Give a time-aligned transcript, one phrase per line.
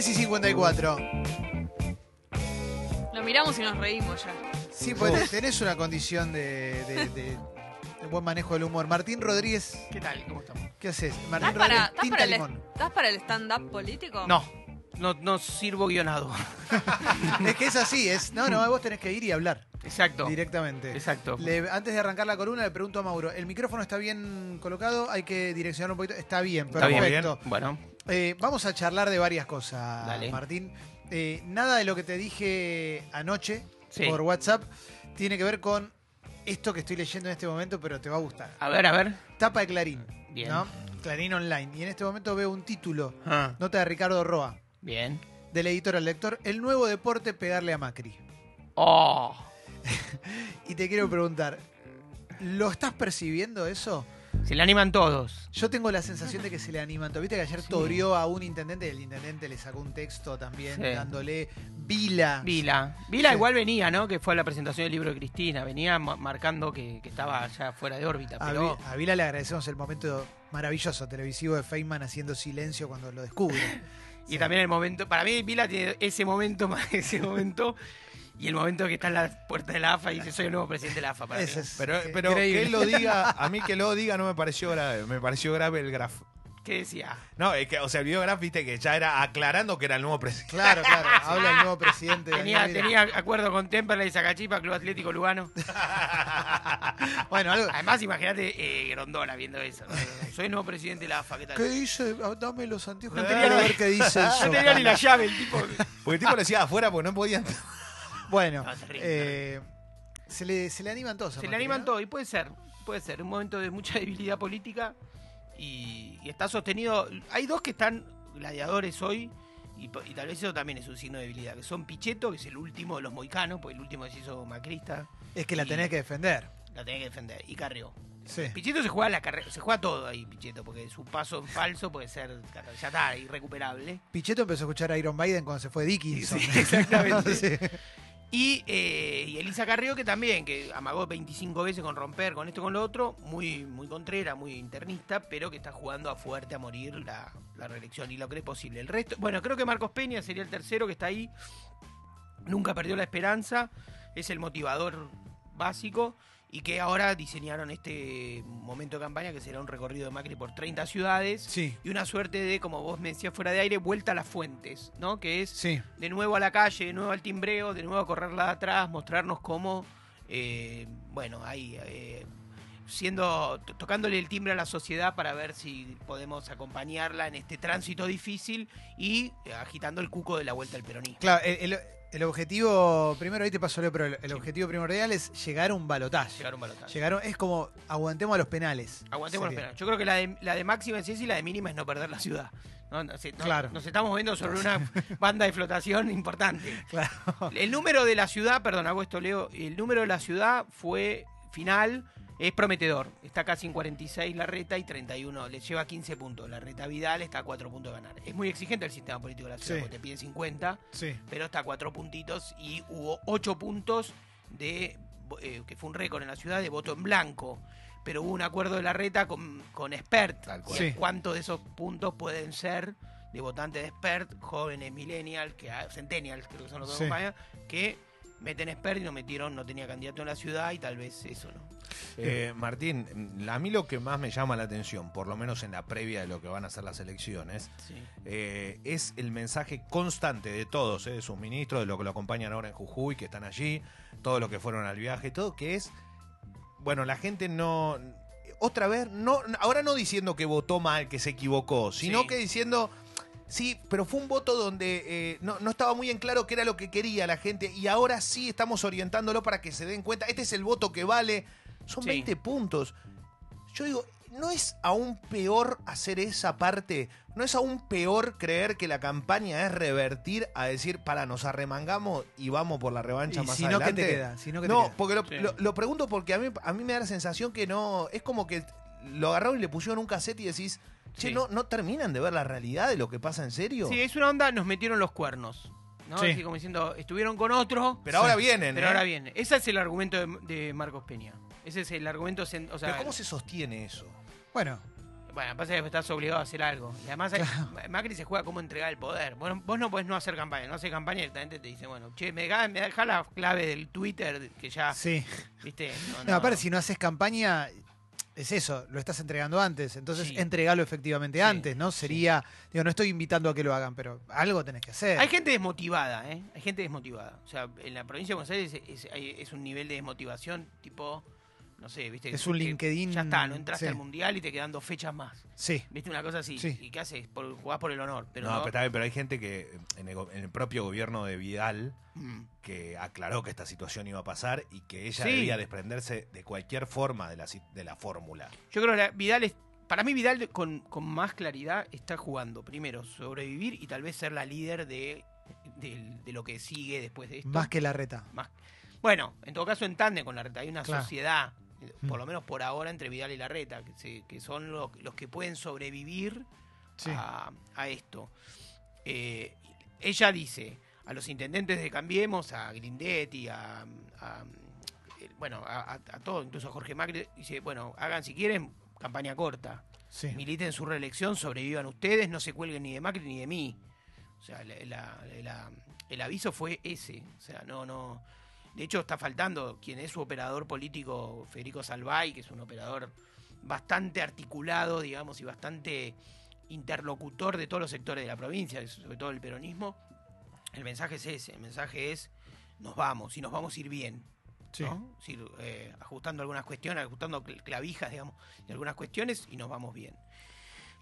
[0.00, 0.96] 10 y 54.
[3.12, 4.32] Lo miramos y nos reímos ya.
[4.72, 7.36] Sí, pues tenés una condición de, de- de-
[8.00, 8.86] de buen manejo del humor.
[8.86, 10.24] Martín Rodríguez, ¿Qué tal?
[10.26, 10.62] ¿Cómo estamos?
[10.78, 11.14] ¿qué haces?
[11.14, 12.62] ¿Estás Martín para, Rodríguez, estás tinta para el, limón.
[12.72, 14.26] ¿estás para el stand-up político?
[14.26, 14.42] No,
[14.96, 16.32] no, no sirvo guionado.
[17.46, 18.32] Es que es así, es.
[18.32, 20.24] No, no, vos tenés que ir y hablar Exacto.
[20.24, 20.92] directamente.
[20.92, 21.36] Exacto.
[21.38, 25.10] Le- antes de arrancar la columna, le pregunto a Mauro: ¿el micrófono está bien colocado?
[25.10, 26.14] Hay que direccionarlo un poquito.
[26.14, 27.38] Está bien, Está bien, perfecto.
[27.44, 27.76] Bueno,
[28.08, 30.30] Eh, vamos a charlar de varias cosas, Dale.
[30.30, 30.72] Martín.
[31.10, 34.06] Eh, nada de lo que te dije anoche Sí.
[34.06, 34.62] por WhatsApp
[35.16, 35.92] tiene que ver con
[36.46, 38.50] esto que estoy leyendo en este momento, pero te va a gustar.
[38.60, 39.14] a ver, a ver.
[39.38, 40.04] Tapa de Clarín.
[40.30, 40.48] Bien.
[40.48, 40.66] ¿no?
[41.02, 41.70] Clarín Online.
[41.76, 45.20] Y en este momento veo un título, Ah, nota de Ricardo Roa, bien.
[45.52, 48.14] del editor al lector, El nuevo deporte, pegarle a Macri.
[48.74, 49.34] Oh,
[50.68, 51.58] Y te quiero preguntar,
[52.40, 54.06] ¿lo estás percibiendo eso?
[54.44, 55.48] Se le animan todos.
[55.52, 57.12] Yo tengo la sensación de que se le animan.
[57.12, 57.68] ¿Viste que ayer Sí.
[57.68, 60.82] tobrió a un intendente y el intendente le sacó un texto también Sí.
[60.82, 62.42] dándole vila?
[62.44, 62.96] Vila.
[63.08, 63.34] Vila Sí.
[63.36, 64.08] igual venía, ¿no?
[64.08, 65.64] Que fue a la presentación del libro de Cristina.
[65.64, 68.36] Venía ma- marcando que, que estaba ya fuera de órbita.
[68.36, 73.12] A, Pero a Vila le agradecemos el momento maravilloso televisivo de Feynman haciendo silencio cuando
[73.12, 73.58] lo descubre.
[74.28, 77.74] Y también el momento, para mí Vila tiene ese momento, más ese momento,
[78.38, 80.52] y el momento que está en la puerta de la AFA y dice soy el
[80.52, 81.26] nuevo presidente de la AFA.
[81.26, 81.46] Para mí.
[81.46, 84.34] es Pero, que- pero que él lo diga, a mí que lo diga no me
[84.34, 86.12] pareció grave, me pareció grave el graf.
[86.62, 87.16] ¿Qué decía?
[87.38, 89.96] No, es que, o sea, el video graf, viste que ya era aclarando que era
[89.96, 90.50] el nuevo presidente.
[90.50, 91.08] Claro, claro.
[91.24, 92.30] Habla el nuevo presidente.
[92.32, 93.00] Tenía, Daniel Vila.
[93.06, 95.50] tenía acuerdo con Temperley, Zacachipa, Club Atlético Lugano.
[97.30, 97.68] Bueno, algo.
[97.72, 99.84] Además, imagínate eh, Grondona viendo eso.
[99.88, 99.94] ¿no?
[100.34, 101.56] Soy el nuevo presidente de la AFA, ¿qué tal?
[101.56, 102.14] ¿Qué dice?
[102.22, 103.16] Ah, Dame los anteojos.
[103.18, 104.46] No tenía ni- ver qué dice eso.
[104.46, 105.58] No tenía ni la llave el tipo.
[106.04, 107.44] Porque el tipo le decía afuera porque no podían.
[108.30, 109.60] Bueno, No, terrible, eh,
[110.28, 111.36] se, le, se le animan todos.
[111.38, 111.84] a Se le animan ¿no?
[111.86, 112.50] todo y puede ser,
[112.86, 113.22] puede ser.
[113.22, 114.94] Un momento de mucha debilidad política
[115.58, 117.08] y, y está sostenido.
[117.30, 119.30] Hay dos que están gladiadores hoy
[119.80, 121.54] y, tal vez eso también es un signo de debilidad.
[121.54, 124.18] Que son Pichetto, que es el último de los moicanos, porque el último que se
[124.20, 125.08] hizo macrista.
[125.34, 126.48] Es que la tenés que defender.
[126.74, 127.42] La tenés que defender.
[127.46, 127.92] Y Carrió.
[128.26, 128.42] Sí.
[128.52, 131.90] Pichetto se juega la carrera, se juega todo ahí, Pichetto, porque su paso en falso
[131.90, 132.42] puede ser,
[132.80, 134.00] ya está, irrecuperable.
[134.12, 136.38] Pichetto empezó a escuchar a Iron Maiden cuando se fue Dickinson.
[136.38, 137.34] Sí, exactamente.
[137.40, 137.48] Sí.
[138.32, 142.62] Y, eh, y Elisa Carrió, que también, que amagó 25 veces con romper, con esto,
[142.62, 146.58] con lo otro, muy, muy contrera, muy internista, pero que está jugando a fuerte a
[146.58, 148.80] morir la, la reelección y lo cree posible.
[148.80, 151.28] El resto, bueno, creo que Marcos Peña sería el tercero que está ahí,
[152.46, 153.70] nunca perdió la esperanza,
[154.14, 155.08] es el motivador
[155.54, 156.16] básico
[156.52, 160.54] y que ahora diseñaron este momento de campaña que será un recorrido de Macri por
[160.54, 164.12] 30 ciudades Sí, y una suerte de, como vos me decías fuera de aire, vuelta
[164.12, 165.20] a las fuentes, ¿no?
[165.20, 165.80] Que es sí.
[165.98, 168.90] de nuevo a la calle, de nuevo al timbreo, de nuevo a correrla de atrás,
[168.90, 169.86] mostrarnos cómo,
[170.28, 172.26] eh, bueno, ahí, eh,
[172.86, 177.56] siendo, to- tocándole el timbre a la sociedad para ver si podemos acompañarla en este
[177.58, 178.68] tránsito difícil
[178.98, 181.18] y agitando el cuco de la vuelta al peronismo.
[181.20, 181.78] Claro, el, el-
[182.12, 185.74] el objetivo, primero ahí te pasó Leo, pero el, el objetivo primordial es llegar a
[185.74, 186.36] un balotaje.
[186.38, 186.92] Llegar a un balotaje.
[186.92, 189.04] Llegar a- es como aguantemos a los penales.
[189.10, 189.58] Aguantemos los Sería.
[189.66, 189.78] penales.
[189.78, 191.76] Yo creo que la de, la de máxima es esa y la de mínima es
[191.76, 192.50] no perder la ciudad.
[192.90, 193.04] ¿no?
[193.04, 193.70] No no- Claro.
[193.72, 196.84] Nos estamos viendo sobre una banda de flotación importante.
[196.90, 197.10] Claro.
[197.54, 199.48] El número de la ciudad, perdón, hago esto, Leo.
[199.52, 202.04] El número de la ciudad fue final,
[202.40, 203.08] es prometedor.
[203.22, 205.48] Está casi en 46 la reta y 31.
[205.48, 206.48] Le lleva 15 puntos.
[206.50, 208.16] La reta Vidal está a 4 puntos de ganar.
[208.24, 209.82] Es muy exigente el sistema político de la ciudad, Sí.
[209.82, 211.14] porque te piden 50, Sí.
[211.28, 214.12] pero está a 4 puntitos y hubo 8 puntos
[214.48, 214.96] de
[215.42, 217.60] eh, que fue un récord en la ciudad de voto en blanco.
[218.04, 220.44] Pero hubo un acuerdo de la reta con, con Expert.
[220.46, 220.78] Tal Y cual.
[220.78, 220.92] Sí.
[220.94, 222.94] ¿Cuántos de esos puntos pueden ser
[223.32, 227.04] de votantes de Expert, jóvenes millennials, que centennials creo que son los que Sí.
[227.04, 227.34] acompañan,
[227.68, 227.96] que
[228.40, 231.50] meten Expert y no metieron, no tenía candidato en la ciudad y tal vez eso,
[231.52, 231.60] ¿no?
[232.16, 235.72] Eh, Martín, a mí lo que más me llama la atención, por lo menos en
[235.72, 237.94] la previa de lo que van a ser las elecciones, Sí.
[238.24, 242.10] eh, es el mensaje constante de todos, eh, de sus ministros, de lo que lo
[242.10, 243.82] acompañan ahora en Jujuy, que están allí,
[244.22, 245.90] todos los que fueron al viaje, todo, que es,
[246.78, 247.98] bueno, la gente no,
[248.58, 252.26] otra vez, no, ahora no diciendo que votó mal, que se equivocó, sino Sí.
[252.28, 252.90] que diciendo,
[253.50, 256.64] sí, pero fue un voto donde eh, no, no estaba muy en claro qué era
[256.64, 260.24] lo que quería la gente y ahora sí estamos orientándolo para que se den cuenta,
[260.26, 261.44] este es el voto que vale,
[261.84, 262.08] son Sí.
[262.10, 262.94] 20 puntos.
[263.74, 267.08] Yo digo, ¿no es aún peor hacer esa parte?
[267.36, 272.24] ¿No es aún peor creer que la campaña es revertir a decir, para, nos arremangamos
[272.36, 274.02] y vamos por la revancha Y más si no, ¿qué adelante?
[274.02, 274.36] te queda?
[274.36, 274.94] Si no, ¿qué te No, queda?
[274.96, 275.34] porque lo, Sí.
[275.38, 278.08] lo- lo pregunto porque a mí, a mí me da la sensación que no.
[278.12, 278.64] Es como que
[279.04, 280.80] lo agarraron y le pusieron un cassette y decís,
[281.16, 281.34] che, Sí.
[281.34, 283.88] no, no terminan de ver la realidad de lo que pasa en serio.
[283.88, 285.70] Sí, es una onda, nos metieron los cuernos.
[286.08, 286.18] ¿no?
[286.18, 286.30] Sí.
[286.32, 288.74] Así como diciendo, estuvieron con otro, Pero ahora vienen.
[288.74, 288.90] pero ¿eh?
[288.90, 289.32] ahora viene.
[289.36, 291.32] Ese es el argumento de, de Marcos Peña.
[291.64, 292.42] Ese es el argumento.
[292.44, 294.06] cen- O sea, Pero ¿cómo se sostiene eso?
[294.52, 294.80] Bueno,
[295.32, 296.92] Bueno, pasa que estás obligado a hacer algo.
[297.04, 297.42] Y además hay-
[297.88, 299.36] Macri se juega cómo entregar el poder.
[299.36, 300.66] Bueno, vos no podés no hacer campaña.
[300.66, 303.86] No hacer campaña directamente te dice, bueno, che, me deja, me deja la clave del
[303.86, 305.24] Twitter que ya, Sí.
[305.62, 305.92] viste.
[306.18, 307.68] No, No, aparte, si no haces campaña,
[308.40, 309.96] es eso, lo estás entregando antes.
[309.96, 310.34] Entonces, Sí.
[310.38, 311.90] entregalo efectivamente Sí, antes, ¿no?
[311.92, 312.00] sí.
[312.00, 315.18] Sería, digo, no estoy invitando a que lo hagan, pero algo tenés que hacer.
[315.18, 316.42] Hay gente desmotivada, ¿eh?
[316.54, 317.38] Hay gente desmotivada.
[317.44, 321.22] O sea, en la provincia de Buenos Aires es, es un nivel de desmotivación tipo,
[321.80, 322.30] no sé, viste.
[322.30, 323.88] Es un que LinkedIn, Ya está, no entraste sí.
[323.88, 325.44] al mundial y te quedan dos fechas más.
[325.54, 325.82] Sí.
[325.90, 326.10] ¿Viste?
[326.10, 326.58] Una cosa así.
[326.58, 326.78] Sí.
[326.80, 327.26] ¿Y qué haces?
[327.28, 328.26] Por, jugás por el honor.
[328.32, 330.50] Pero no, no, pero, está bien, pero hay gente que en el, go- en el
[330.50, 332.40] propio gobierno de Vidal Mm.
[332.62, 335.30] que aclaró que esta situación iba a pasar y que ella Sí.
[335.30, 338.48] debía desprenderse de cualquier forma de la, de la fórmula.
[338.72, 339.54] Yo creo que la- Vidal es.
[339.86, 342.62] Para mí, Vidal con, con más claridad está jugando.
[342.64, 345.24] Primero, sobrevivir y tal vez ser la líder de,
[345.76, 347.48] de, de lo que sigue después de esto.
[347.50, 348.24] Más que la reta.
[348.32, 348.50] Más-
[349.00, 350.60] Bueno, en todo caso, en tándem con la reta.
[350.60, 351.02] Hay una Claro.
[351.02, 351.52] sociedad.
[352.08, 355.14] Por lo menos por ahora, entre Vidal y la reta, que, que son lo- los
[355.14, 356.44] que pueden sobrevivir
[356.96, 357.10] Sí.
[357.14, 358.30] a, a esto.
[359.04, 359.56] Eh,
[360.00, 363.82] ella dice a los intendentes de Cambiemos, a Grindetti, a,
[364.20, 364.44] a-
[365.20, 368.72] eh, bueno, a, a- a todo, incluso a Jorge Macri, dice, bueno, hagan si quieren
[368.98, 370.28] campaña corta, Sí.
[370.36, 373.76] militen su reelección, sobrevivan ustedes, no se cuelguen ni de Macri ni de mí.
[374.38, 375.70] O sea, la- la- la-
[376.08, 377.22] el aviso fue ese.
[377.38, 378.22] O sea, no, no.
[378.74, 383.12] De hecho, está faltando quien es su operador político, Federico Salvay, que es un operador
[383.62, 386.14] bastante articulado, digamos, y bastante
[386.68, 389.96] interlocutor de todos los sectores de la provincia, sobre todo el peronismo.
[390.72, 392.30] El mensaje es ese, el mensaje es
[392.78, 394.22] nos vamos, y nos vamos a ir bien.
[394.72, 394.84] Sí.
[394.84, 395.10] ¿no?
[395.14, 398.34] Es decir, eh, ajustando algunas cuestiones, ajustando cl- clavijas, digamos,
[398.66, 400.14] de algunas cuestiones y nos vamos bien.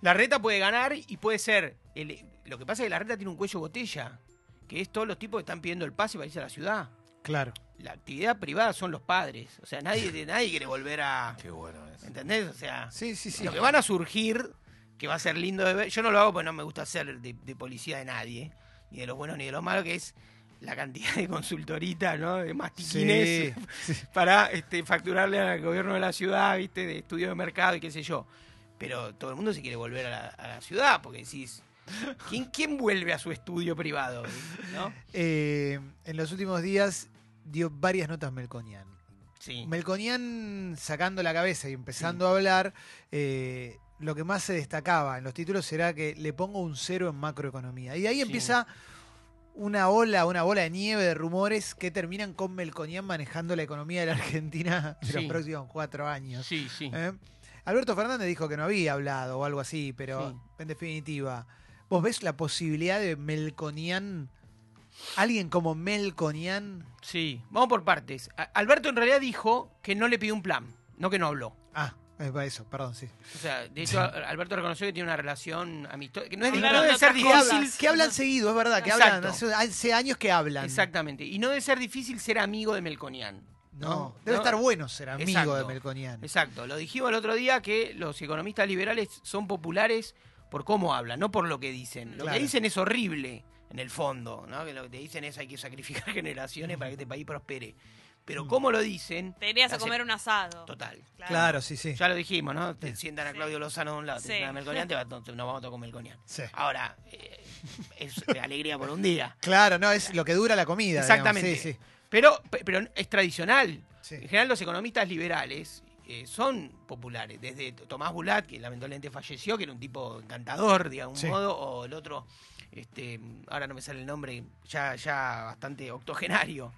[0.00, 1.76] La reta puede ganar y puede ser.
[1.94, 4.19] el- lo que pasa es que la reta tiene un cuello botella,
[4.67, 6.88] que es todos los tipos que están pidiendo el pase para irse a la ciudad.
[7.23, 7.53] Claro.
[7.79, 9.50] La actividad privada son los padres.
[9.62, 11.37] O sea, nadie, nadie quiere volver a.
[11.43, 12.03] Qué bueno es.
[12.03, 12.49] ¿Entendés?
[12.49, 13.44] O sea, Sí, sí, sí.
[13.44, 14.53] lo que van a surgir,
[14.99, 15.88] que va a ser lindo de ver.
[15.88, 18.53] Yo no lo hago porque no me gusta ser de, de policía de nadie,
[18.91, 20.15] ni de los buenos ni de los malos, que es
[20.61, 22.38] la cantidad de consultoritas, ¿no?
[22.38, 23.55] De mastiquines
[23.85, 24.06] Sí, sí.
[24.12, 26.85] para este, facturarle al gobierno de la ciudad, ¿viste?
[26.85, 28.26] De estudio de mercado y qué sé yo.
[28.76, 31.62] Pero todo el mundo se quiere volver a la, a la ciudad, porque decís,
[32.29, 34.23] ¿quién, ¿quién vuelve a su estudio privado?
[34.75, 34.93] ¿No?
[35.12, 37.08] Eh, en los últimos días
[37.44, 38.87] dio varias notas Melconian.
[39.38, 39.67] Sí.
[39.67, 42.75] Melconian sacando la cabeza y empezando a hablar,
[43.12, 47.08] eh, lo que más se destacaba en los títulos era que le pongo un cero
[47.08, 47.96] en macroeconomía.
[47.96, 48.23] Y ahí Sí.
[48.23, 48.67] empieza
[49.55, 54.00] una ola, una bola de nieve de rumores que terminan con Melconian manejando la economía
[54.00, 56.46] de la Argentina de los próximos cuatro años.
[56.46, 56.90] Sí, sí.
[56.94, 57.12] ¿eh?
[57.64, 61.46] Alberto Fernández dijo que no había hablado o algo así, pero en definitiva,
[61.88, 64.29] ¿vos ves la posibilidad de Melconian?
[65.17, 66.85] Alguien como Melconian.
[67.02, 67.40] Sí.
[67.50, 68.31] Vamos por partes.
[68.37, 71.55] A- Alberto en realidad dijo que no le pidió un plan, no que no habló.
[71.75, 73.08] Ah, es para eso, perdón, sí.
[73.37, 76.29] O sea, de hecho, a- Alberto reconoció que tiene una relación amistosa.
[76.29, 77.79] Que no es, Hablaron no de debe ser otras difícil.
[77.79, 79.14] que hablan seguido, es verdad, que Exacto.
[79.14, 80.64] hablan hace, hace años que hablan.
[80.64, 81.25] Exactamente.
[81.25, 83.40] Y no debe ser difícil ser amigo de Melconian.
[83.79, 84.14] No, ¿no?
[84.25, 84.43] debe No.
[84.43, 85.55] estar bueno ser amigo Exacto.
[85.55, 86.25] de Melconian.
[86.25, 86.67] Exacto.
[86.67, 90.17] Lo dijimos el otro día que los economistas liberales son populares
[90.50, 92.12] por cómo hablan, no por lo que dicen.
[92.17, 92.37] Lo Claro.
[92.39, 94.65] que dicen es horrible en el fondo, ¿no?
[94.65, 97.75] Que lo que te dicen es hay que sacrificar generaciones para que este país prospere.
[98.25, 98.49] Pero Mm.
[98.49, 100.65] cómo lo dicen, Te irías a comer un asado.
[100.67, 101.03] total.
[101.27, 101.95] Claro, sí, sí.
[101.95, 102.77] Ya lo dijimos, ¿no?
[102.77, 102.97] Te Sí.
[102.97, 103.33] sientan a.
[103.33, 104.29] Claudio Lozano de un lado, te Sí.
[104.33, 106.19] sientan a Melconian, te va- nos vamos a tocar con Melconian.
[106.27, 106.43] Sí.
[106.52, 107.43] Ahora, eh,
[107.99, 109.35] es de alegría por un día.
[109.40, 111.00] Claro, no, es lo que dura la comida.
[111.00, 111.57] Exactamente.
[111.57, 111.78] Sí, sí.
[112.11, 113.83] Pero, pe- pero es tradicional.
[114.02, 114.14] Sí.
[114.17, 117.41] En general los economistas liberales eh, son populares.
[117.41, 121.27] Desde Tomás Bulat, que lamentablemente falleció, que era un tipo encantador, de algún Sí.
[121.27, 122.27] modo, o el otro,
[122.73, 126.73] este, ahora no me sale el nombre, ya, ya bastante octogenario.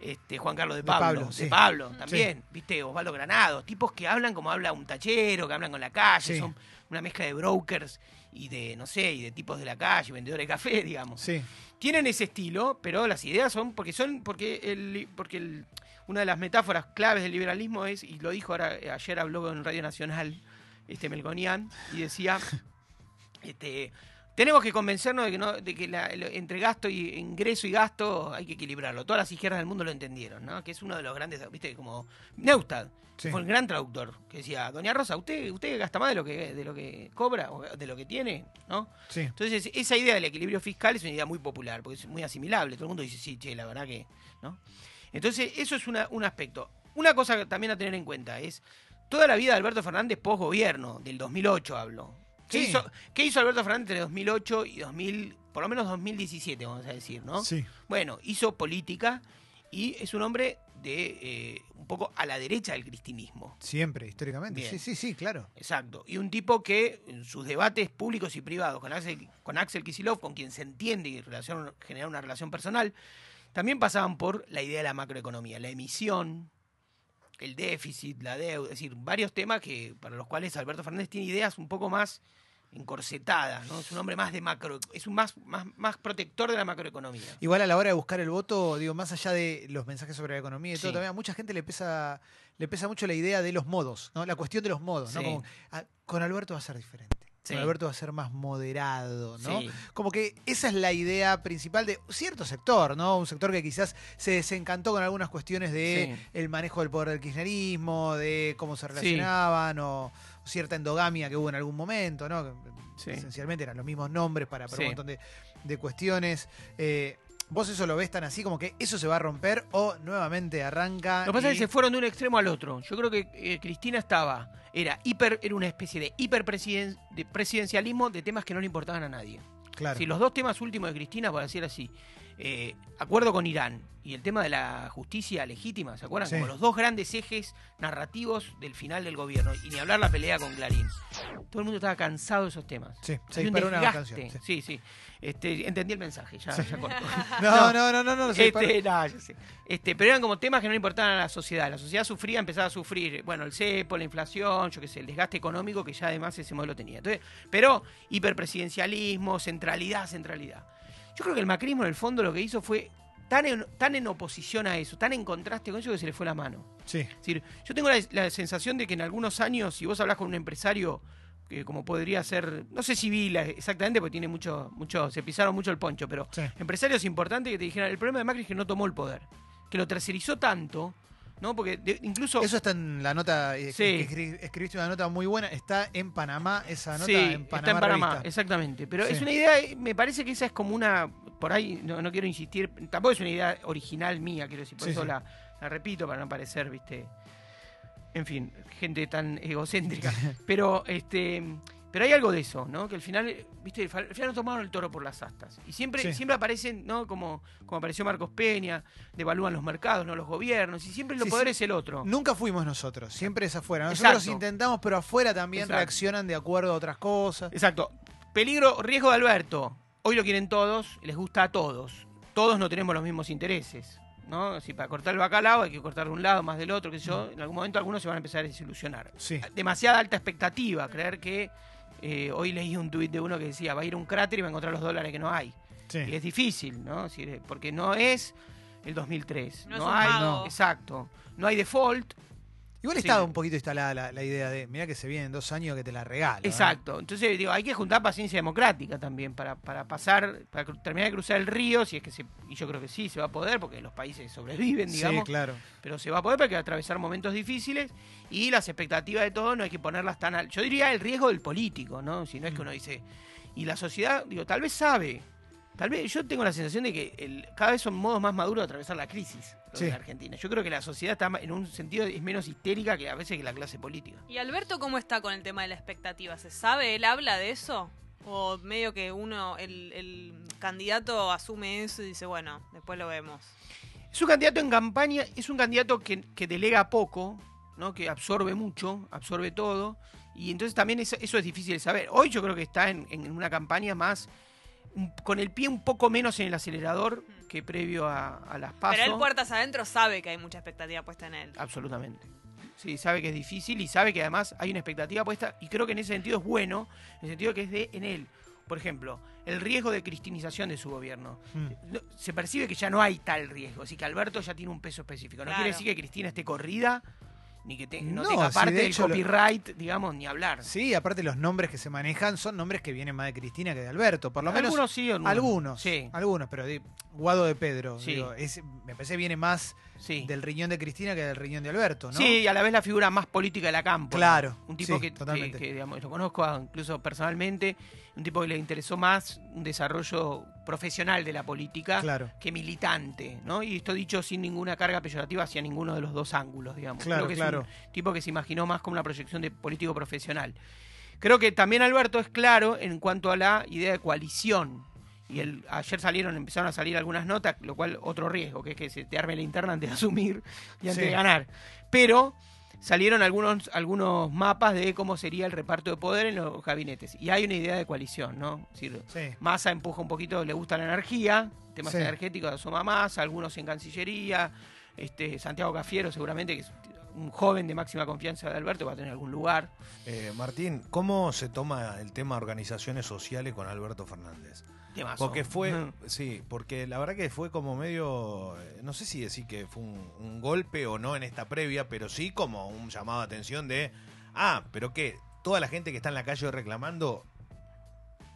[0.00, 1.46] Este, Juan Carlos de De Pablo, de.
[1.46, 5.80] Pablo también, viste, Osvaldo Granados, tipos que hablan como habla un tachero, que hablan con
[5.80, 6.54] la calle, son
[6.90, 7.98] una mezcla de brokers
[8.32, 11.42] y de, no sé, y de tipos de la calle, vendedores de café, digamos Sí.
[11.78, 15.64] tienen ese estilo, pero las ideas son porque son porque el porque el-
[16.08, 19.50] una de las metáforas claves del liberalismo es y lo dijo ahora eh, ayer habló
[19.52, 20.40] en Radio Nacional
[20.88, 22.38] este Melconian y decía
[23.42, 23.92] este
[24.34, 28.34] tenemos que convencernos de que no de que la- entre gasto y ingreso y gasto
[28.34, 29.06] hay que equilibrarlo.
[29.06, 30.62] Todas las izquierdas del mundo lo entendieron, ¿no?
[30.62, 33.30] Que es uno de los grandes, viste, como Neustad, Sí.
[33.30, 36.54] fue un gran traductor que decía, "Doña Rosa, usted usted gasta más de lo que
[36.54, 39.20] de lo que cobra o de lo que tiene, ¿no?" Sí.
[39.20, 42.76] Entonces, esa idea del equilibrio fiscal es una idea muy popular, porque es muy asimilable.
[42.76, 44.06] Todo el mundo dice, sí, che, la verdad que.
[44.42, 44.58] ¿no?
[45.16, 46.70] Entonces, eso es una- un aspecto.
[46.94, 48.62] Una cosa también a tener en cuenta es
[49.08, 52.14] toda la vida de Alberto Fernández post-gobierno, del 2008 hablo.
[52.48, 52.70] ¿Qué, Sí.
[52.70, 56.92] hizo, ¿Qué hizo Alberto Fernández entre 2008 y 2000, por lo menos 2017, vamos a
[56.92, 57.42] decir, ¿no?
[57.44, 57.64] Sí.
[57.88, 59.20] Bueno, hizo política
[59.70, 63.56] y es un hombre de eh, un poco a la derecha del cristinismo.
[63.60, 64.60] Siempre, históricamente.
[64.60, 64.70] Bien.
[64.70, 65.48] Sí, sí, sí, claro.
[65.56, 66.04] Exacto.
[66.06, 70.20] Y un tipo que en sus debates públicos y privados con Axel, con Axel Kicillof,
[70.20, 72.92] con quien se entiende y relación, generar una relación personal,
[73.56, 76.50] también pasaban por la idea de la macroeconomía, la emisión,
[77.38, 81.26] el déficit, la deuda, es decir, varios temas que para los cuales Alberto Fernández tiene
[81.26, 82.20] ideas un poco más
[82.70, 83.80] encorsetadas, ¿no?
[83.80, 87.22] Es un hombre más de macro, es un más, más, más protector de la macroeconomía.
[87.40, 90.34] Igual a la hora de buscar el voto, digo, más allá de los mensajes sobre
[90.34, 92.20] la economía y todo, también a mucha gente le pesa,
[92.58, 94.26] le pesa mucho la idea de los modos, ¿no?
[94.26, 95.22] La cuestión de los modos, ¿no?
[95.22, 97.25] Como, ah, con Alberto va a ser diferente.
[97.54, 97.54] Sí.
[97.54, 99.60] Alberto va a ser más moderado, ¿no?
[99.60, 99.70] Sí.
[99.94, 103.18] Como que esa es la idea principal de cierto sector, ¿no?
[103.18, 106.28] Un sector que quizás se desencantó con algunas cuestiones de Sí.
[106.34, 110.12] el manejo del poder del kirchnerismo, de cómo se relacionaban o
[110.44, 112.54] cierta endogamia que hubo en algún momento, ¿no?
[113.06, 115.18] Esencialmente eran los mismos nombres para, un montón de,
[115.64, 116.48] de cuestiones.
[116.78, 119.94] Eh, ¿Vos eso lo ves tan así como que eso se va a romper o
[120.02, 121.20] nuevamente arranca?
[121.26, 122.80] Lo que pasa y- es que se fueron de un extremo al otro.
[122.80, 128.44] Yo creo que eh, Cristina estaba, era hiper, era una especie de hiperpresidencialismo de temas
[128.44, 129.40] que no le importaban a nadie.
[129.74, 129.98] Claro.
[129.98, 131.90] Si los dos temas últimos de Cristina, por decir así,
[132.38, 136.30] eh, acuerdo con Irán y el tema de la justicia legítima, ¿se acuerdan?
[136.30, 136.36] Sí.
[136.36, 139.52] Como los dos grandes ejes narrativos del final del gobierno.
[139.64, 140.86] Y ni hablar la pelea con Clarín.
[141.50, 142.96] Todo el mundo estaba cansado de esos temas.
[143.02, 144.30] Sí, se disparó una canción.
[144.30, 144.62] Sí, sí.
[144.62, 144.80] sí.
[145.20, 146.96] Este, entendí el mensaje, ya, ya corto.
[147.42, 148.30] No, no, no, no, no.
[148.30, 149.34] Este, no, sé.
[149.66, 151.68] Este, pero eran como temas que no importaban a la sociedad.
[151.68, 155.06] La sociedad sufría, empezaba a sufrir, bueno, el cepo, la inflación, yo qué sé, el
[155.06, 156.98] desgaste económico que ya además ese modelo tenía.
[156.98, 160.64] Entonces, pero hiperpresidencialismo, centralidad, centralidad.
[161.16, 162.90] Yo creo que el macrismo en el fondo lo que hizo fue
[163.28, 166.12] tan en, tan en oposición a eso, tan en contraste con eso que se le
[166.12, 166.64] fue la mano.
[166.84, 169.98] Sí, Es decir, yo tengo la, la sensación de que en algunos años, si vos
[170.00, 171.00] hablas con un empresario
[171.48, 175.54] que como podría ser, no sé si Vila exactamente, porque tiene mucho, mucho, se pisaron
[175.54, 176.42] mucho el poncho, pero sí.
[176.58, 179.22] empresarios importantes que te dijeran, el problema de Macri es que no tomó el poder,
[179.70, 180.94] que lo tercerizó tanto,
[181.40, 181.54] ¿no?
[181.54, 182.40] Porque de- incluso...
[182.42, 183.82] Eso está en la nota, eh, Sí.
[183.84, 187.58] que escri- escribiste una nota muy buena, está en Panamá, esa nota sí, en Panamá.
[187.58, 188.28] está en Panamá, Revista.
[188.28, 188.86] exactamente.
[188.86, 189.12] Pero Sí.
[189.14, 192.26] es una idea, me parece que esa es como una, por ahí, no, no quiero
[192.26, 195.22] insistir, tampoco es una idea original mía, quiero decir, por Sí, eso la
[195.60, 197.06] repito para no parecer, viste,
[198.14, 200.10] en fin, gente tan egocéntrica.
[200.46, 201.42] pero este
[201.96, 202.86] pero hay algo de eso, ¿no?
[202.90, 203.34] Que al final,
[203.64, 205.58] viste, al final no tomaron el toro por las astas.
[205.66, 206.12] Y siempre, Sí.
[206.12, 207.06] siempre aparecen, ¿no?
[207.06, 208.84] Como, como apareció Marcos Peña,
[209.14, 211.52] devalúan los mercados, no los gobiernos, y siempre el Sí, poder sí.
[211.52, 212.02] es el otro.
[212.04, 213.86] Nunca fuimos nosotros, siempre es afuera.
[213.88, 214.30] Nosotros Exacto.
[214.30, 215.78] intentamos, pero afuera también Exacto.
[215.78, 217.50] reaccionan de acuerdo a otras cosas.
[217.54, 217.90] Exacto.
[218.34, 219.74] Peligro, riesgo de Alberto.
[220.02, 222.06] Hoy lo quieren todos, les gusta a todos.
[222.34, 223.98] Todos no tenemos los mismos intereses.
[224.28, 224.60] ¿no?
[224.60, 226.98] Si para cortar el bacalao hay que cortar de un lado más del otro, sé
[226.98, 229.12] yo, en algún momento algunos se van a empezar a desilusionar.
[229.16, 229.40] Sí.
[229.54, 231.48] Demasiada alta expectativa, creer que
[232.02, 234.38] eh, hoy leí un tuit de uno que decía va a ir a un cráter
[234.38, 235.52] y va a encontrar los dólares que no hay.
[235.88, 235.98] Sí.
[236.06, 237.06] Y es difícil, ¿no?
[237.46, 238.34] Porque no es
[238.84, 239.66] el 2003.
[239.66, 240.44] No No, es un hay, mago.
[240.44, 241.08] exacto.
[241.36, 242.14] No hay default,
[242.86, 243.08] Igual Sí.
[243.08, 245.82] estaba un poquito instalada la, la idea de, mira que se vienen dos años que
[245.82, 246.38] te la regalo.
[246.44, 246.48] ¿eh?
[246.48, 247.00] Exacto.
[247.00, 251.36] Entonces, digo, hay que juntar paciencia democrática también para, para pasar, para terminar de cruzar
[251.38, 253.58] el río, si es que se, y yo creo que sí, se va a poder,
[253.58, 255.54] porque los países sobreviven, Sí, digamos, claro.
[255.82, 257.90] pero se va a poder porque hay que atravesar momentos difíciles
[258.30, 260.48] y las expectativas de todo no hay que ponerlas tan al.
[260.48, 262.24] Yo diría el riesgo del político, ¿no?
[262.24, 263.02] Si no es que uno dice.
[263.56, 265.22] Y la sociedad, digo, tal vez sabe.
[265.76, 268.62] Tal vez yo tengo la sensación de que el- cada vez son modos más maduros
[268.62, 269.86] de atravesar la crisis Sí.
[269.86, 270.36] de Argentina.
[270.36, 273.36] Yo creo que la sociedad está en un sentido es menos histérica que a veces
[273.36, 274.18] que la clase política.
[274.28, 276.36] ¿Y Alberto cómo está con el tema de la expectativa?
[276.38, 276.94] ¿Se sabe?
[276.94, 277.90] ¿Él habla de eso?
[278.24, 283.40] ¿O medio que uno, el, el candidato asume eso y dice, bueno, después lo vemos?
[284.12, 287.38] Es un candidato en campaña, es un candidato que, que delega poco,
[287.76, 287.92] ¿no?
[287.92, 289.98] que absorbe mucho, absorbe todo,
[290.34, 292.08] y entonces también eso, eso es difícil de saber.
[292.10, 294.28] Hoy yo creo que está en, en una campaña más,
[295.24, 298.98] con el pie un poco menos en el acelerador que previo a, a las pasos.
[299.00, 301.52] Pero él puertas adentro sabe que hay mucha expectativa puesta en él.
[301.58, 302.26] Absolutamente.
[302.76, 305.86] Sí, sabe que es difícil y sabe que además hay una expectativa puesta y creo
[305.86, 308.26] que en ese sentido es bueno, en el sentido que es de en él.
[308.68, 311.38] Por ejemplo, el riesgo de cristinización de su gobierno.
[311.54, 311.66] Mm.
[311.92, 314.80] No- se percibe que ya no hay tal riesgo, así que Alberto ya tiene un
[314.80, 315.42] peso específico.
[315.44, 315.58] No Claro.
[315.58, 317.02] quiere decir que Cristina esté corrida,
[317.66, 320.24] ni que te- no, No, tenga si parte de del hecho lo- copyright, digamos, ni
[320.26, 320.62] hablar.
[320.62, 323.80] Sí, aparte los nombres que se manejan son nombres que vienen más de Cristina que
[323.80, 324.32] de Alberto.
[324.32, 325.30] Por lo menos algunos sí, algunos.
[325.32, 325.80] algunos.
[325.82, 326.64] Sí, Algunos, pero
[327.12, 327.98] Guado de Pedro.
[327.98, 328.14] Sí.
[328.14, 330.24] digo, es- me parece que viene más sí.
[330.28, 332.16] del riñón de Cristina que del riñón de Alberto, ¿no?
[332.18, 334.16] Sí, y a la vez la figura más política de la campo.
[334.16, 337.76] Claro, Un tipo sí, que, que- que, digamos, lo conozco a- incluso personalmente,
[338.16, 342.30] un tipo que le interesó más un desarrollo profesional de la política Claro.
[342.40, 343.62] que militante, ¿no?
[343.62, 347.04] Y esto dicho sin ninguna carga peyorativa hacia ninguno de los dos ángulos, digamos.
[347.04, 347.60] Claro, Creo que claro.
[347.60, 350.54] es un tipo que se imaginó más como una proyección de político profesional.
[351.18, 354.82] Creo que también Alberto es claro en cuanto a la idea de coalición.
[355.28, 358.76] Y el, ayer salieron, empezaron a salir algunas notas, lo cual otro riesgo, que es
[358.76, 360.42] que se te arme la interna antes de asumir
[360.82, 361.00] y antes Sí.
[361.02, 361.46] de ganar.
[361.90, 362.34] Pero
[362.86, 367.16] salieron algunos, algunos mapas de cómo sería el reparto de poder en los gabinetes.
[367.20, 368.60] Y hay una idea de coalición, ¿no?
[368.72, 369.34] Es decir, Sí.
[369.40, 371.98] Massa empuja un poquito, le gusta la energía, temas Sí.
[371.98, 374.52] energéticos asoma más, algunos en Cancillería,
[374.96, 376.70] este Santiago Cafiero seguramente, que es
[377.16, 379.68] un joven de máxima confianza de Alberto, va a tener algún lugar.
[380.04, 384.62] Eh, Martín, ¿cómo se toma el tema organizaciones sociales con Alberto Fernández?
[384.96, 385.24] Temazo.
[385.24, 389.46] Porque fue, sí, porque la verdad que fue como medio, eh, no sé si decir
[389.46, 393.20] que fue un, un golpe o no en esta previa, pero sí como un llamado
[393.20, 393.92] de atención de,
[394.34, 397.24] ah, pero que toda la gente que está en la calle reclamando,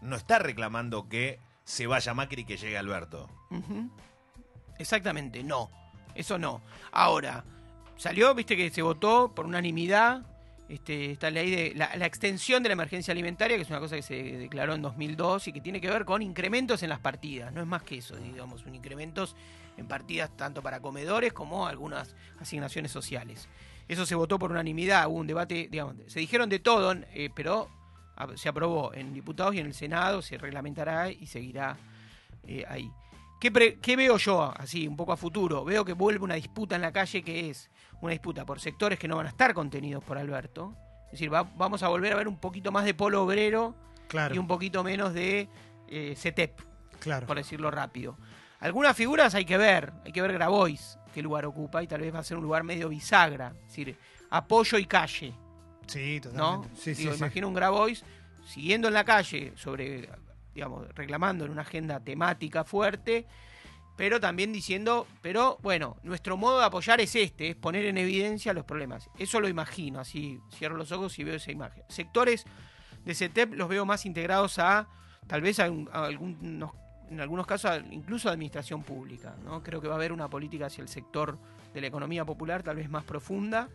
[0.00, 3.28] no está reclamando que se vaya Macri y que llegue Alberto.
[4.78, 5.70] Exactamente, no.
[6.14, 6.62] Eso no.
[6.92, 7.44] Ahora,
[7.96, 10.22] salió, viste que se votó por unanimidad
[10.70, 14.02] este, esta ley de la, extensión de la emergencia alimentaria, que es una cosa que
[14.02, 17.52] se declaró en 2002 y que tiene que ver con incrementos en las partidas.
[17.52, 19.34] No es más que eso, digamos, un incrementos
[19.76, 23.48] en partidas tanto para comedores como algunas asignaciones sociales.
[23.88, 27.68] Eso se votó por unanimidad, hubo un debate, digamos, se dijeron de todo, eh, pero
[28.36, 31.76] se aprobó en diputados y en el Senado, se reglamentará y seguirá
[32.46, 32.92] eh, ahí.
[33.40, 35.64] ¿Qué, qué veo yo así, un poco a futuro?
[35.64, 37.70] Veo que vuelve una disputa en la calle que es
[38.00, 40.74] una disputa por sectores que no van a estar contenidos por Alberto.
[41.06, 43.74] Es decir, va- vamos a volver a ver un poquito más de polo obrero
[44.08, 45.48] Claro, y un poquito menos de
[45.88, 46.60] eh, CETEP,
[46.98, 47.26] claro.
[47.26, 48.16] por decirlo rápido.
[48.60, 52.14] Algunas figuras hay que ver, hay que ver Grabois, qué lugar ocupa, y tal vez
[52.14, 53.96] va a ser un lugar medio bisagra, es decir,
[54.30, 55.32] apoyo y calle.
[55.86, 56.30] Sí, ¿no?
[56.30, 56.68] totalmente.
[56.76, 57.18] Sí, sí, Digo, sí.
[57.18, 58.04] imagino un Grabois
[58.44, 60.08] siguiendo en la calle, sobre,
[60.54, 63.26] digamos, reclamando en una agenda temática fuerte,
[64.00, 68.54] pero también diciendo, pero bueno, nuestro modo de apoyar es este, es poner en evidencia
[68.54, 69.10] los problemas.
[69.18, 71.82] Eso lo imagino, así cierro los ojos y veo esa imagen.
[71.90, 72.46] Sectores
[73.04, 74.88] de CETEP los veo más integrados a,
[75.26, 76.70] tal vez a, un- a algunos,
[77.10, 79.34] en algunos casos, a- incluso a administración pública.
[79.44, 79.62] ¿no?
[79.62, 81.36] Creo que va a haber una política hacia el sector
[81.74, 83.68] de la economía popular tal vez más profunda.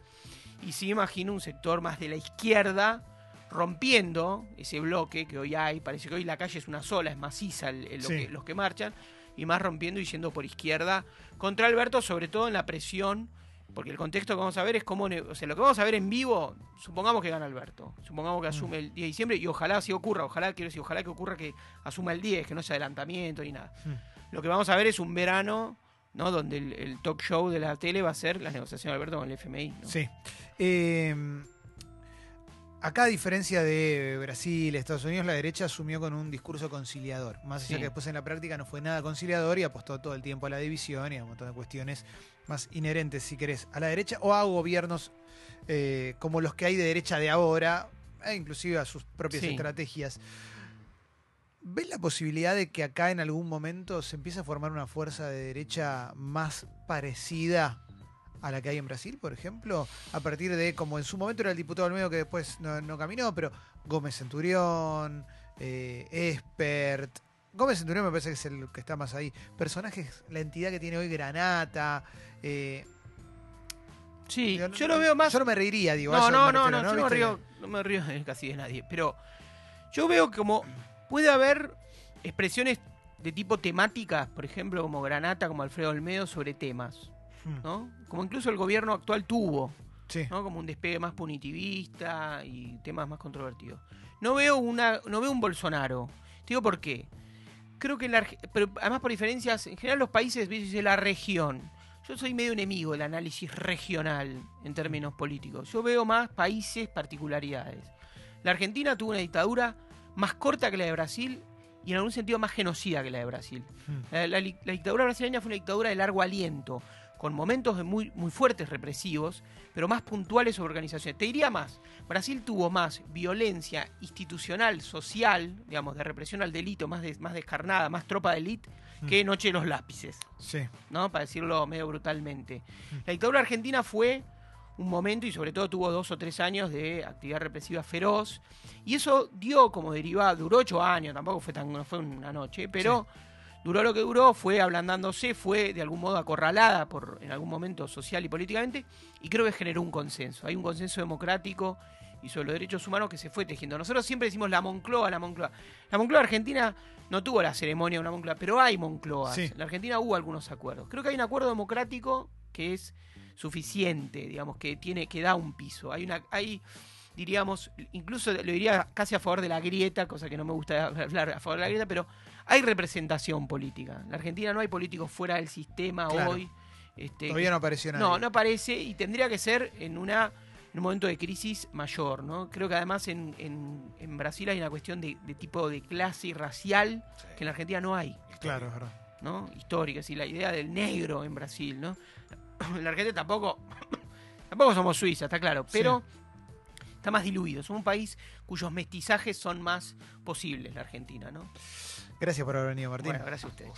[0.65, 3.03] Y sí imagino un sector más de la izquierda
[3.51, 5.81] rompiendo ese bloque que hoy hay.
[5.81, 8.25] Parece que hoy la calle es una sola, es maciza el- el- lo Sí.
[8.25, 8.91] que- los que marchan.
[9.37, 11.05] Y más rompiendo y yendo por izquierda
[11.37, 13.29] contra Alberto, sobre todo en la presión.
[13.73, 15.05] Porque el contexto que vamos a ver es cómo.
[15.05, 17.93] O sea, lo que vamos a ver en vivo, supongamos que gana Alberto.
[18.03, 20.23] Supongamos que asume el 10 de diciembre y ojalá así ocurra.
[20.23, 23.51] Ojalá, quiero decir, ojalá que ocurra que asuma el 10, que no sea adelantamiento ni
[23.51, 23.73] nada.
[23.83, 24.33] Mm.
[24.35, 25.75] Lo que vamos a ver es un verano,
[26.13, 26.31] ¿no?
[26.31, 29.19] Donde el, el talk show de la tele va a ser las negociaciones de Alberto
[29.19, 29.69] con el FMI.
[29.81, 29.87] ¿no?
[29.89, 30.07] Sí.
[30.57, 31.43] Eh,
[32.85, 37.39] acá, a diferencia de Brasil, Estados Unidos, la derecha asumió con un discurso conciliador.
[37.43, 37.75] Más allá Sí.
[37.77, 40.49] que después en la práctica no fue nada conciliador y apostó todo el tiempo a
[40.51, 42.05] la división y a un montón de cuestiones
[42.47, 45.11] más inherentes, si querés, a la derecha o a gobiernos
[45.67, 47.89] eh, como los que hay de derecha de ahora,
[48.23, 49.49] e inclusive a sus propias Sí.
[49.49, 50.19] estrategias.
[51.63, 55.27] ¿Ves la posibilidad de que acá en algún momento se empiece a formar una fuerza
[55.27, 57.81] de derecha más parecida
[58.41, 59.87] a la que hay en Brasil, por ejemplo?
[60.13, 62.81] A partir de, como en su momento era el diputado del medio que después no,
[62.81, 63.51] no caminó, pero
[63.85, 65.25] Gómez Centurión,
[65.59, 67.19] eh, Espert.
[67.53, 69.31] Gómez Centurión me parece que es el que está más ahí.
[69.57, 72.03] Personajes, la entidad que tiene hoy Granata.
[72.43, 72.85] eh,
[74.27, 75.31] Sí, digo, yo lo veo más.
[75.31, 76.11] Yo no me reiría, digo.
[76.11, 79.15] No, no, no, refiero, no, yo no río, no me río casi de nadie, pero
[79.93, 80.63] yo veo como
[81.09, 81.71] puede haber
[82.23, 82.79] expresiones
[83.19, 87.11] de tipo temáticas, por ejemplo, como Granata, como Alfredo Olmedo, sobre temas,
[87.63, 87.89] ¿no?
[88.07, 89.71] Como incluso el gobierno actual tuvo,
[90.07, 90.25] Sí.
[90.29, 90.43] ¿no?
[90.43, 93.79] Como un despegue más punitivista y temas más controvertidos.
[94.21, 96.09] No veo una, no veo un Bolsonaro.
[96.45, 97.07] Te digo por qué.
[97.79, 101.69] Creo que la, pero además por diferencias, en general los países de la región.
[102.07, 105.71] Yo soy medio enemigo del análisis regional en términos políticos.
[105.71, 107.83] Yo veo más países, particularidades.
[108.43, 109.75] La Argentina tuvo una dictadura
[110.15, 111.41] más corta que la de Brasil
[111.83, 113.63] y en algún sentido más genocida que la de Brasil.
[114.11, 116.81] La, la- la dictadura brasileña fue una dictadura de largo aliento,
[117.17, 121.17] con momentos muy, muy fuertes represivos, pero más puntuales sobre organizaciones.
[121.17, 127.01] Te diría más, Brasil tuvo más violencia institucional, social, digamos, de represión al delito, más,
[127.01, 128.69] de- más descarnada, más tropa de élite,
[129.07, 130.59] que Noche de los Lápices, Sí.
[130.89, 131.11] ¿no?
[131.11, 132.61] Para decirlo medio brutalmente.
[133.05, 134.23] La dictadura argentina fue
[134.77, 138.41] un momento y sobre todo tuvo dos o tres años de actividad represiva feroz
[138.83, 142.67] y eso dio como derivado, duró ocho años, tampoco fue tan, no fue una noche,
[142.67, 143.07] pero
[143.65, 147.87] duró lo que duró, fue ablandándose, fue de algún modo acorralada por en algún momento
[147.87, 148.85] social y políticamente
[149.23, 151.75] y creo que generó un consenso, hay un consenso democrático
[152.21, 153.75] y sobre los derechos humanos que se fue tejiendo.
[153.75, 155.51] Nosotros siempre decimos la Moncloa, la Moncloa.
[155.89, 156.75] La Moncloa argentina
[157.09, 159.33] no tuvo la ceremonia de una Moncloa, pero hay Moncloas.
[159.33, 159.49] Sí.
[159.51, 160.87] En la Argentina hubo algunos acuerdos.
[160.87, 162.93] Creo que hay un acuerdo democrático que es
[163.35, 165.91] suficiente, digamos, que tiene, que da un piso.
[165.91, 166.61] Hay una, hay
[167.15, 170.87] diríamos, incluso lo diría casi a favor de la grieta, cosa que no me gusta
[171.03, 172.05] hablar a favor de la grieta, pero
[172.45, 174.01] hay representación política.
[174.03, 176.31] En la Argentina no hay políticos fuera del sistema Claro.
[176.31, 176.49] hoy.
[176.95, 178.05] Este, Todavía no apareció nadie.
[178.05, 180.31] no, no aparece y tendría que ser en una
[180.73, 182.49] en un momento de crisis mayor, ¿no?
[182.49, 186.27] Creo que además en, en- en Brasil hay una cuestión de, de tipo de clase
[186.27, 187.27] y racial Sí.
[187.37, 189.01] que en la Argentina no hay, Claro, es verdad.
[189.21, 189.49] ¿no?
[189.55, 191.95] Histórica, y la idea del negro en Brasil, ¿no?
[192.75, 193.57] En la Argentina tampoco,
[194.49, 196.03] tampoco somos Suiza, está claro, pero
[196.95, 197.63] está más diluido.
[197.63, 201.51] Somos un país cuyos mestizajes son más posibles, la Argentina, ¿no?
[202.19, 203.11] Gracias por haber venido, Martín.
[203.11, 203.73] Bueno, gracias a ustedes.